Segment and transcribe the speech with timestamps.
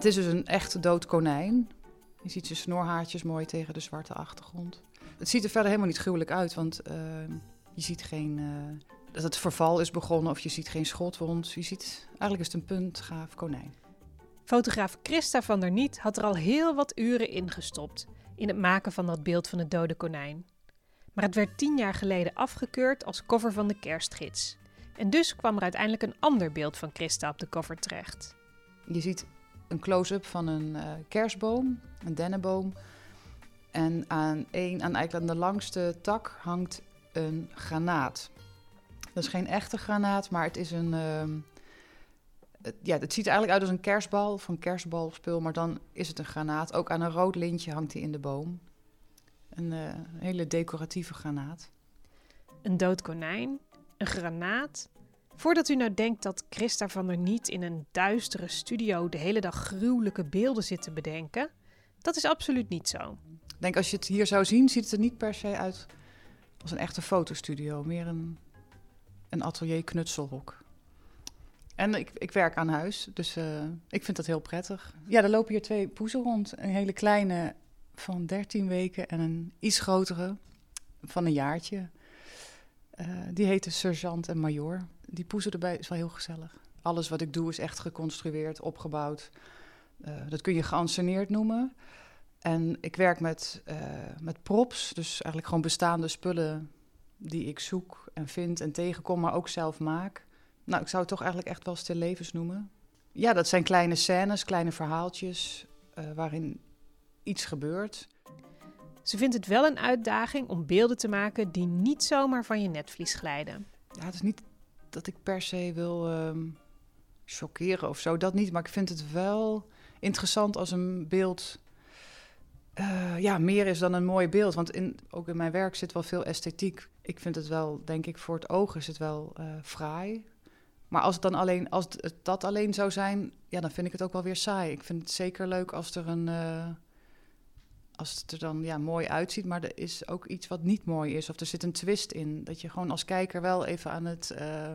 [0.00, 1.70] Het is dus een echt dood konijn.
[2.22, 4.82] Je ziet zijn snorhaartjes mooi tegen de zwarte achtergrond.
[5.18, 6.94] Het ziet er verder helemaal niet gruwelijk uit, want uh,
[7.74, 11.52] je ziet geen, uh, dat het verval is begonnen of je ziet geen schotwond.
[11.52, 13.74] Je ziet, eigenlijk is het een puntgaaf konijn.
[14.44, 18.58] Fotograaf Christa van der Niet had er al heel wat uren in gestopt in het
[18.58, 20.46] maken van dat beeld van het dode konijn.
[21.12, 24.58] Maar het werd tien jaar geleden afgekeurd als cover van de kerstgids.
[25.00, 28.34] En dus kwam er uiteindelijk een ander beeld van Christa op de cover terecht.
[28.86, 29.26] Je ziet
[29.68, 32.72] een close-up van een uh, kerstboom, een dennenboom.
[33.70, 36.82] En aan, een, aan, eigenlijk aan de langste tak hangt
[37.12, 38.30] een granaat.
[39.12, 40.92] Dat is geen echte granaat, maar het is een.
[40.92, 41.22] Uh,
[42.62, 46.08] het, ja, het ziet er eigenlijk uit als een kerstbal een kerstbalspul, maar dan is
[46.08, 46.72] het een granaat.
[46.72, 48.60] Ook aan een rood lintje hangt hij in de boom.
[49.50, 51.70] Een uh, hele decoratieve granaat.
[52.62, 53.58] Een dood konijn,
[54.00, 54.88] een granaat.
[55.34, 59.40] Voordat u nou denkt dat Christa van der Niet in een duistere studio de hele
[59.40, 61.50] dag gruwelijke beelden zit te bedenken,
[61.98, 63.18] dat is absoluut niet zo.
[63.32, 65.86] Ik denk als je het hier zou zien, ziet het er niet per se uit
[66.62, 67.84] als een echte fotostudio.
[67.84, 68.38] Meer een,
[69.28, 70.62] een atelier knutselhok.
[71.74, 74.94] En ik, ik werk aan huis, dus uh, ik vind dat heel prettig.
[75.06, 76.52] Ja, er lopen hier twee poezen rond.
[76.56, 77.54] Een hele kleine
[77.94, 80.36] van 13 weken en een iets grotere
[81.02, 81.88] van een jaartje.
[83.00, 84.86] Uh, die heten Sergeant en Major.
[85.06, 86.56] Die poezen erbij is wel heel gezellig.
[86.82, 89.30] Alles wat ik doe is echt geconstrueerd, opgebouwd.
[90.04, 91.74] Uh, dat kun je geanceneerd noemen.
[92.38, 93.76] En ik werk met, uh,
[94.20, 96.70] met props, dus eigenlijk gewoon bestaande spullen
[97.16, 100.24] die ik zoek en vind en tegenkom, maar ook zelf maak.
[100.64, 102.70] Nou, ik zou het toch eigenlijk echt wel stil levens noemen.
[103.12, 105.66] Ja, dat zijn kleine scènes, kleine verhaaltjes
[106.14, 106.60] waarin
[107.22, 108.08] iets gebeurt.
[109.02, 112.68] Ze vindt het wel een uitdaging om beelden te maken die niet zomaar van je
[112.68, 113.66] netvlies glijden.
[113.92, 114.42] Ja, het is niet
[114.88, 116.56] dat ik per se wil um,
[117.24, 118.52] chockeren of zo, dat niet.
[118.52, 119.66] Maar ik vind het wel
[119.98, 121.58] interessant als een beeld
[122.74, 124.54] uh, ja, meer is dan een mooi beeld.
[124.54, 126.88] Want in, ook in mijn werk zit wel veel esthetiek.
[127.02, 130.24] Ik vind het wel, denk ik, voor het oog is het wel uh, fraai.
[130.88, 133.92] Maar als het dan alleen, als het dat alleen zou zijn, ja, dan vind ik
[133.92, 134.70] het ook wel weer saai.
[134.70, 136.26] Ik vind het zeker leuk als er een.
[136.26, 136.68] Uh,
[138.00, 141.16] als het er dan ja, mooi uitziet, maar er is ook iets wat niet mooi
[141.16, 141.30] is.
[141.30, 142.44] Of er zit een twist in.
[142.44, 144.30] Dat je gewoon als kijker wel even aan het.
[144.32, 144.72] Uh,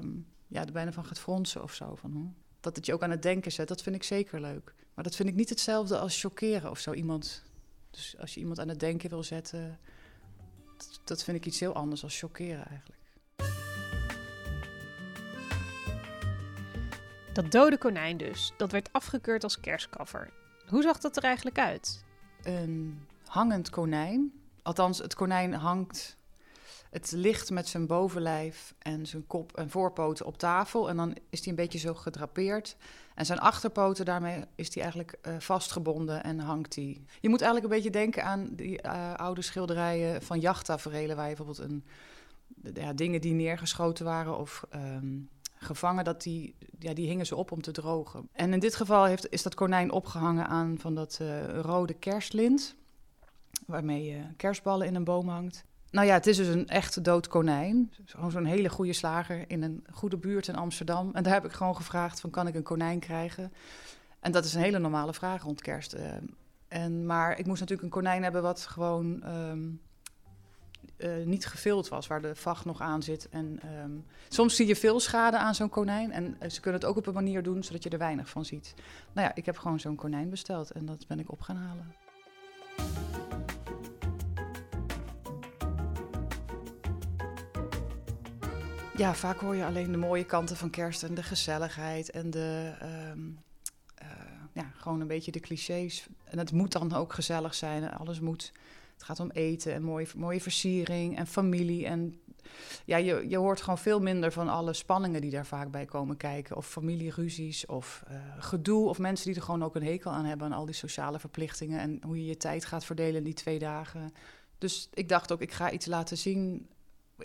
[0.47, 1.95] ja, er bijna van gaat fronsen of zo.
[1.95, 2.27] Van, hm?
[2.59, 4.73] Dat het je ook aan het denken zet, dat vind ik zeker leuk.
[4.93, 6.93] Maar dat vind ik niet hetzelfde als chockeren of zo.
[6.93, 7.43] Iemand
[7.91, 9.79] dus als je iemand aan het denken wil zetten,
[10.77, 13.01] dat, dat vind ik iets heel anders dan chockeren eigenlijk.
[17.33, 20.33] Dat dode konijn dus, dat werd afgekeurd als kerstcover.
[20.67, 22.03] Hoe zag dat er eigenlijk uit?
[22.43, 24.31] Een hangend konijn.
[24.61, 26.17] Althans, het konijn hangt
[26.89, 30.89] het ligt met zijn bovenlijf en zijn kop en voorpoten op tafel.
[30.89, 32.75] En dan is hij een beetje zo gedrapeerd.
[33.15, 37.01] En zijn achterpoten, daarmee is hij eigenlijk uh, vastgebonden en hangt hij.
[37.21, 41.15] Je moet eigenlijk een beetje denken aan die uh, oude schilderijen van jachttaferelen...
[41.15, 41.83] waar je bijvoorbeeld een,
[42.73, 46.03] ja, dingen die neergeschoten waren of um, gevangen...
[46.03, 48.29] Dat die, ja, die hingen ze op om te drogen.
[48.31, 52.75] En in dit geval heeft, is dat konijn opgehangen aan van dat uh, rode kerstlint...
[53.65, 55.65] waarmee je kerstballen in een boom hangt...
[55.91, 57.93] Nou ja, het is dus een echte dood konijn.
[58.05, 61.09] Gewoon zo'n hele goede slager in een goede buurt in Amsterdam.
[61.13, 63.53] En daar heb ik gewoon gevraagd van, kan ik een konijn krijgen?
[64.19, 65.95] En dat is een hele normale vraag rond kerst.
[65.95, 66.01] Uh,
[66.67, 69.81] en, maar ik moest natuurlijk een konijn hebben wat gewoon um,
[70.97, 73.29] uh, niet gevild was, waar de vacht nog aan zit.
[73.29, 76.11] En um, soms zie je veel schade aan zo'n konijn.
[76.11, 78.45] En uh, ze kunnen het ook op een manier doen zodat je er weinig van
[78.45, 78.73] ziet.
[79.13, 81.93] Nou ja, ik heb gewoon zo'n konijn besteld en dat ben ik op gaan halen.
[88.97, 92.73] Ja, vaak hoor je alleen de mooie kanten van kerst en de gezelligheid en de,
[93.11, 93.39] um,
[94.03, 94.09] uh,
[94.53, 96.07] ja, gewoon een beetje de clichés.
[96.23, 97.91] En het moet dan ook gezellig zijn.
[97.91, 98.51] Alles moet,
[98.93, 101.85] het gaat om eten en mooie, mooie versiering en familie.
[101.85, 102.19] En
[102.85, 106.17] ja, je, je hoort gewoon veel minder van alle spanningen die daar vaak bij komen
[106.17, 106.55] kijken.
[106.55, 108.89] Of familieruzies of uh, gedoe.
[108.89, 111.79] Of mensen die er gewoon ook een hekel aan hebben aan al die sociale verplichtingen.
[111.79, 114.13] En hoe je je tijd gaat verdelen in die twee dagen.
[114.57, 116.67] Dus ik dacht ook, ik ga iets laten zien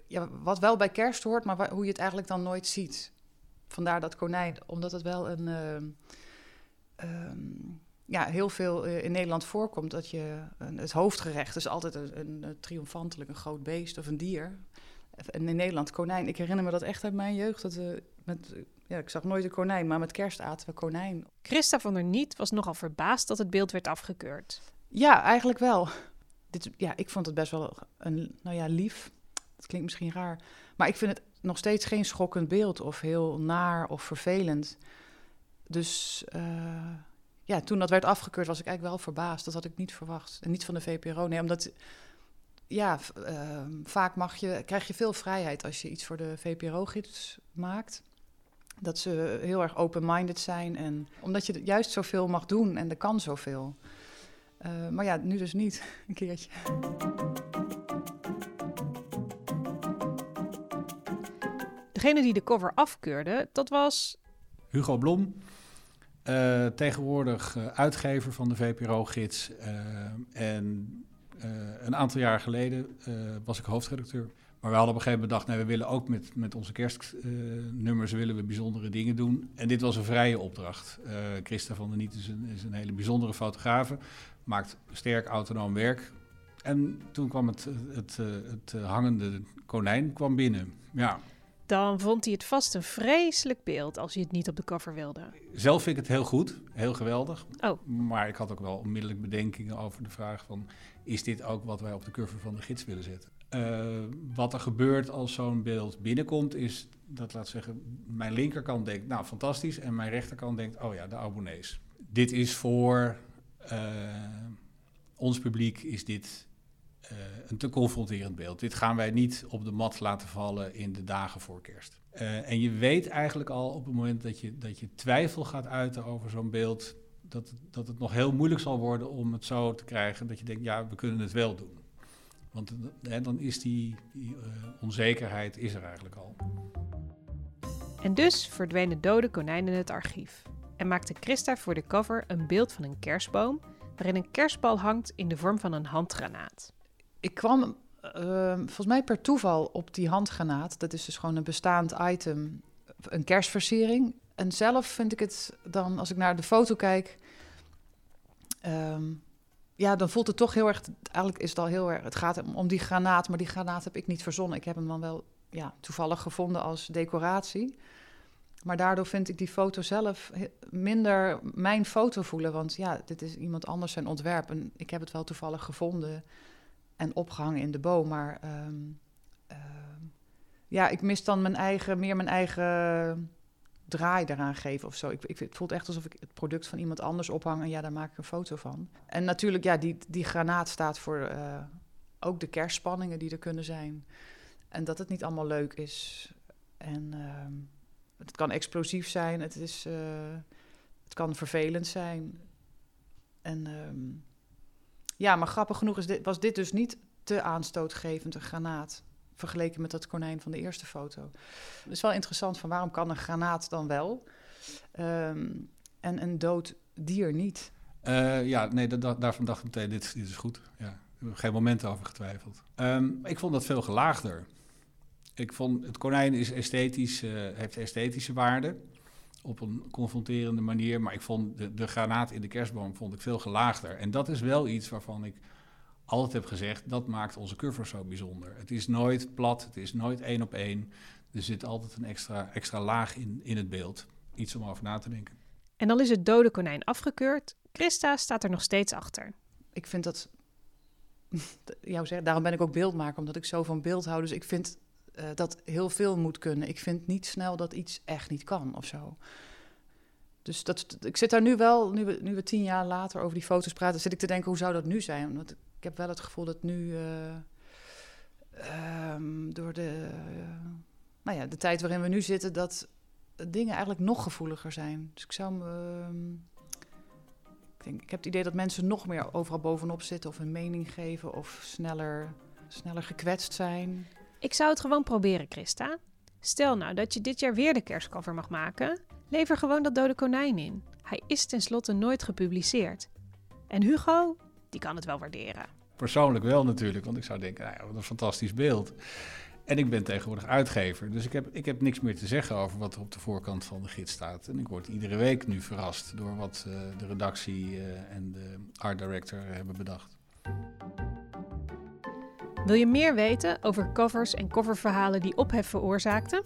[0.07, 3.13] ja, wat wel bij kerst hoort, maar waar, hoe je het eigenlijk dan nooit ziet.
[3.69, 5.47] Vandaar dat konijn, omdat het wel een.
[5.47, 10.43] Uh, um, ja, heel veel uh, in Nederland voorkomt dat je.
[10.59, 14.59] Het hoofdgerecht is altijd een, een, een, triomfantelijk, een groot beest of een dier.
[15.27, 16.29] En in Nederland konijn.
[16.29, 17.63] Ik herinner me dat echt uit mijn jeugd.
[17.63, 18.55] Dat we met,
[18.87, 21.27] ja, ik zag nooit een konijn, maar met kerst aten we konijn.
[21.43, 24.63] Christa van der Niet was nogal verbaasd dat het beeld werd afgekeurd.
[24.89, 25.89] Ja, eigenlijk wel.
[26.51, 29.11] Dit, ja, ik vond het best wel een, nou ja, lief
[29.61, 30.39] het klinkt misschien raar.
[30.77, 34.77] Maar ik vind het nog steeds geen schokkend beeld of heel naar of vervelend.
[35.67, 36.95] Dus uh,
[37.45, 39.45] ja, toen dat werd afgekeurd was ik eigenlijk wel verbaasd.
[39.45, 40.39] Dat had ik niet verwacht.
[40.43, 41.27] En niet van de VPRO.
[41.27, 41.71] Nee, omdat
[42.67, 47.39] ja, uh, vaak mag je, krijg je veel vrijheid als je iets voor de VPRO-gids
[47.53, 48.03] maakt.
[48.79, 50.77] Dat ze heel erg open-minded zijn.
[50.77, 53.77] En omdat je juist zoveel mag doen en er kan zoveel.
[54.67, 56.49] Uh, maar ja, nu dus niet, een keertje.
[62.01, 64.17] Degene die de cover afkeurde, dat was...
[64.69, 65.35] Hugo Blom,
[66.29, 69.51] uh, tegenwoordig uh, uitgever van de VPRO-gids.
[69.51, 69.67] Uh,
[70.33, 71.05] en
[71.81, 72.99] een aantal jaar geleden
[73.45, 74.31] was ik hoofdredacteur.
[74.61, 76.73] Maar we hadden op een gegeven moment bedacht, nee, we willen ook met, met onze
[76.73, 79.51] kerstnummers willen we bijzondere dingen doen.
[79.55, 80.99] En dit was een vrije opdracht.
[81.43, 83.99] Christa van der Niet is een, is een hele bijzondere fotografe,
[84.45, 86.13] maakt sterk autonoom werk.
[86.63, 90.73] En toen kwam het, het, het, het hangende konijn kwam binnen.
[90.93, 91.21] Ja,
[91.71, 94.95] dan vond hij het vast een vreselijk beeld als hij het niet op de cover
[94.95, 95.21] wilde.
[95.53, 97.47] Zelf vind ik het heel goed, heel geweldig.
[97.61, 97.87] Oh.
[97.87, 100.69] Maar ik had ook wel onmiddellijk bedenkingen over de vraag van...
[101.03, 103.31] is dit ook wat wij op de cover van de gids willen zetten?
[103.55, 109.07] Uh, wat er gebeurt als zo'n beeld binnenkomt is dat, laat zeggen, mijn linkerkant denkt...
[109.07, 111.81] nou, fantastisch, en mijn rechterkant denkt, oh ja, de abonnees.
[111.97, 113.17] Dit is voor
[113.73, 113.79] uh,
[115.17, 116.47] ons publiek, is dit
[117.03, 118.61] uh, een te confronterend beeld.
[118.61, 121.99] Dit gaan wij niet op de mat laten vallen in de dagen voor kerst.
[122.15, 125.67] Uh, en je weet eigenlijk al op het moment dat je, dat je twijfel gaat
[125.67, 129.75] uiten over zo'n beeld, dat, dat het nog heel moeilijk zal worden om het zo
[129.75, 131.79] te krijgen dat je denkt, ja, we kunnen het wel doen.
[132.51, 132.73] Want
[133.09, 134.37] hè, dan is die, die
[134.81, 136.37] onzekerheid is er eigenlijk al.
[138.03, 140.43] En dus verdween de dode konijn in het archief.
[140.77, 143.61] En maakte Christa voor de cover een beeld van een kerstboom,
[143.97, 146.73] waarin een kerstbal hangt in de vorm van een handgranaat
[147.21, 147.77] ik kwam
[148.17, 150.79] uh, volgens mij per toeval op die handgranaat.
[150.79, 152.63] Dat is dus gewoon een bestaand item,
[153.03, 154.15] een kerstversiering.
[154.35, 157.19] En zelf vind ik het dan, als ik naar de foto kijk,
[158.67, 159.23] um,
[159.75, 160.81] ja, dan voelt het toch heel erg.
[161.03, 162.03] Eigenlijk is het al heel erg.
[162.03, 164.59] Het gaat om die granaat, maar die granaat heb ik niet verzonnen.
[164.59, 167.79] Ik heb hem dan wel ja, toevallig gevonden als decoratie.
[168.63, 170.31] Maar daardoor vind ik die foto zelf
[170.71, 172.53] minder mijn foto voelen.
[172.53, 174.51] Want ja, dit is iemand anders zijn ontwerp.
[174.51, 176.25] En ik heb het wel toevallig gevonden
[177.01, 178.09] en opgehangen in de boom.
[178.09, 179.01] Maar um,
[179.53, 179.57] uh,
[180.69, 183.31] ja, ik mis dan mijn eigen, meer mijn eigen
[183.89, 185.09] draai eraan geven of zo.
[185.09, 187.81] Ik, ik, het voelt echt alsof ik het product van iemand anders ophang en ja,
[187.81, 188.89] daar maak ik een foto van.
[189.07, 191.63] En natuurlijk, ja, die, die granaat staat voor uh,
[192.19, 194.07] ook de kerstspanningen die er kunnen zijn.
[194.69, 196.33] En dat het niet allemaal leuk is.
[196.77, 197.77] En uh,
[198.17, 199.95] het kan explosief zijn, het, is, uh,
[201.05, 202.41] het kan vervelend zijn.
[203.43, 203.67] En
[205.21, 209.03] ja, maar grappig genoeg is dit, was dit dus niet te aanstootgevend, een granaat.
[209.35, 211.31] Vergeleken met dat konijn van de eerste foto.
[211.83, 214.25] Het is wel interessant van waarom kan een granaat dan wel
[214.99, 215.71] um,
[216.01, 217.73] en een dood dier niet?
[218.05, 220.61] Uh, ja, nee, daarvan dacht ik meteen, dit, is goed.
[220.79, 222.63] Ja, ik heb geen moment over getwijfeld.
[222.77, 224.45] Um, ik vond dat veel gelaagder.
[225.35, 228.77] Ik vond, het konijn is esthetisch, uh, heeft esthetische waarde
[229.43, 231.01] op een confronterende manier.
[231.01, 233.97] Maar ik vond de, de granaat in de kerstboom vond ik veel gelaagder.
[233.97, 235.35] En dat is wel iets waarvan ik
[236.05, 238.57] altijd heb gezegd, dat maakt onze cover zo bijzonder.
[238.57, 240.93] Het is nooit plat, het is nooit één op één.
[241.33, 244.07] Er zit altijd een extra, extra laag in, in het beeld.
[244.35, 245.35] Iets om over na te denken.
[245.77, 249.33] En al is het dode konijn afgekeurd, Christa staat er nog steeds achter.
[249.73, 250.29] Ik vind dat,
[251.81, 254.21] jou zeggen, daarom ben ik ook beeldmaker, omdat ik zo van beeld hou.
[254.21, 254.79] Dus ik vind
[255.15, 256.69] uh, dat heel veel moet kunnen.
[256.69, 259.17] Ik vind niet snel dat iets echt niet kan of zo.
[260.43, 263.43] Dus dat, ik zit daar nu wel, nu we, nu tien jaar later over die
[263.43, 265.35] foto's praten, zit ik te denken, hoe zou dat nu zijn?
[265.35, 267.35] Want ik heb wel het gevoel dat nu uh,
[269.15, 270.49] um, door de, uh,
[271.23, 272.89] nou ja, de tijd waarin we nu zitten, dat
[273.49, 275.11] dingen eigenlijk nog gevoeliger zijn.
[275.15, 275.65] Dus ik zou me.
[275.65, 276.31] Uh,
[277.79, 280.53] ik, denk, ik heb het idee dat mensen nog meer overal bovenop zitten of een
[280.53, 282.33] mening geven of sneller,
[282.69, 284.07] sneller gekwetst zijn.
[284.41, 285.99] Ik zou het gewoon proberen, Christa.
[286.41, 289.01] Stel nou dat je dit jaar weer de kerstcover mag maken.
[289.29, 290.83] Lever gewoon dat dode konijn in.
[291.03, 293.09] Hij is tenslotte nooit gepubliceerd.
[293.67, 294.37] En Hugo,
[294.69, 295.67] die kan het wel waarderen.
[295.97, 298.93] Persoonlijk wel natuurlijk, want ik zou denken, nou ja, wat een fantastisch beeld.
[299.65, 302.79] En ik ben tegenwoordig uitgever, dus ik heb, ik heb niks meer te zeggen over
[302.79, 304.49] wat er op de voorkant van de gids staat.
[304.49, 308.57] En ik word iedere week nu verrast door wat uh, de redactie uh, en de
[308.77, 310.17] art director hebben bedacht.
[312.67, 316.43] Wil je meer weten over covers en coververhalen die ophef veroorzaakten?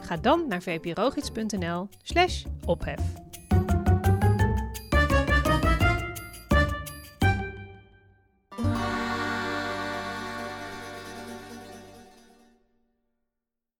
[0.00, 3.29] Ga dan naar vprogids.nl slash ophef.